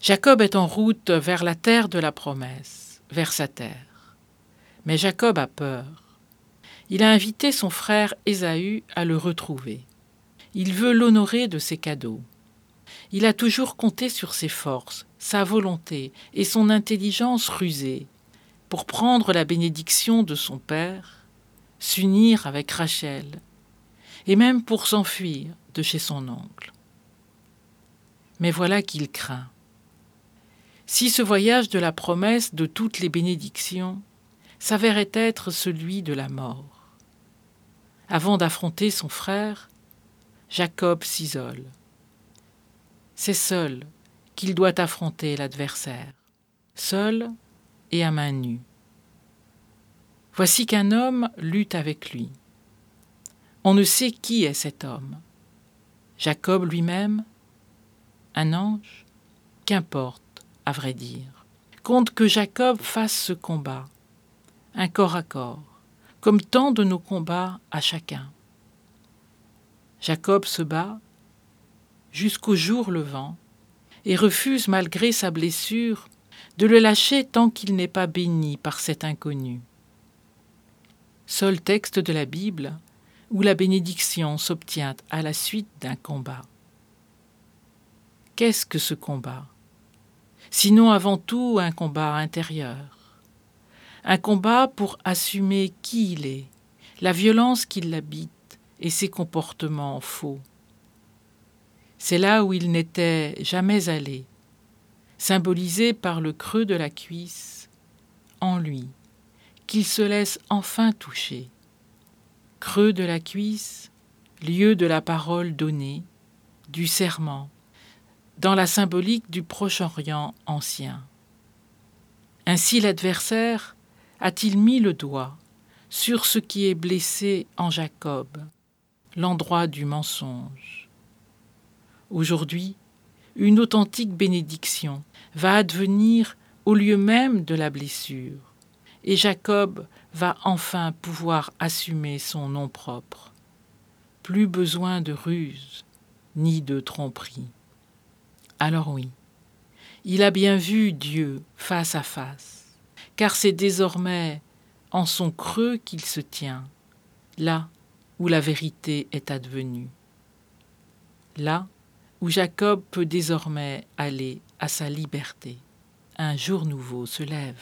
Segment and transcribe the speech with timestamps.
[0.00, 4.16] Jacob est en route vers la terre de la promesse, vers sa terre.
[4.86, 5.84] Mais Jacob a peur.
[6.88, 9.82] Il a invité son frère Ésaü à le retrouver.
[10.54, 12.22] Il veut l'honorer de ses cadeaux.
[13.12, 18.06] Il a toujours compté sur ses forces, sa volonté et son intelligence rusée
[18.70, 21.26] pour prendre la bénédiction de son père,
[21.78, 23.26] s'unir avec Rachel,
[24.26, 26.72] et même pour s'enfuir de chez son oncle.
[28.38, 29.50] Mais voilà qu'il craint.
[30.92, 34.02] Si ce voyage de la promesse de toutes les bénédictions
[34.58, 36.96] s'avérait être celui de la mort.
[38.08, 39.68] Avant d'affronter son frère,
[40.48, 41.62] Jacob s'isole.
[43.14, 43.86] C'est seul
[44.34, 46.12] qu'il doit affronter l'adversaire,
[46.74, 47.30] seul
[47.92, 48.60] et à main nue.
[50.34, 52.30] Voici qu'un homme lutte avec lui.
[53.62, 55.20] On ne sait qui est cet homme.
[56.18, 57.24] Jacob lui-même
[58.34, 59.06] Un ange
[59.66, 60.29] Qu'importe,
[60.70, 61.44] à vrai dire.
[61.82, 63.88] Compte que Jacob fasse ce combat,
[64.76, 65.64] un corps à corps,
[66.20, 68.30] comme tant de nos combats à chacun.
[70.00, 71.00] Jacob se bat
[72.12, 73.36] jusqu'au jour levant
[74.04, 76.08] et refuse malgré sa blessure
[76.56, 79.60] de le lâcher tant qu'il n'est pas béni par cet inconnu.
[81.26, 82.78] Seul texte de la Bible
[83.32, 86.42] où la bénédiction s'obtient à la suite d'un combat.
[88.36, 89.46] Qu'est-ce que ce combat?
[90.50, 92.98] Sinon avant tout un combat intérieur.
[94.02, 96.46] Un combat pour assumer qui il est,
[97.00, 100.40] la violence qui l'habite et ses comportements faux.
[101.98, 104.24] C'est là où il n'était jamais allé,
[105.18, 107.68] symbolisé par le creux de la cuisse,
[108.40, 108.88] en lui,
[109.66, 111.48] qu'il se laisse enfin toucher.
[112.58, 113.92] Creux de la cuisse,
[114.42, 116.02] lieu de la parole donnée,
[116.70, 117.50] du serment,
[118.40, 121.02] dans la symbolique du Proche-Orient ancien.
[122.46, 123.76] Ainsi l'adversaire
[124.18, 125.36] a-t-il mis le doigt
[125.90, 128.28] sur ce qui est blessé en Jacob,
[129.14, 130.88] l'endroit du mensonge.
[132.08, 132.76] Aujourd'hui,
[133.36, 135.02] une authentique bénédiction
[135.34, 138.54] va advenir au lieu même de la blessure,
[139.04, 143.34] et Jacob va enfin pouvoir assumer son nom propre.
[144.22, 145.84] Plus besoin de ruse
[146.36, 147.50] ni de tromperie.
[148.62, 149.08] Alors oui,
[150.04, 152.66] il a bien vu Dieu face à face,
[153.16, 154.42] car c'est désormais
[154.90, 156.64] en son creux qu'il se tient,
[157.38, 157.70] là
[158.18, 159.88] où la vérité est advenue.
[161.38, 161.66] Là
[162.20, 165.56] où Jacob peut désormais aller à sa liberté.
[166.18, 167.56] Un jour nouveau se lève.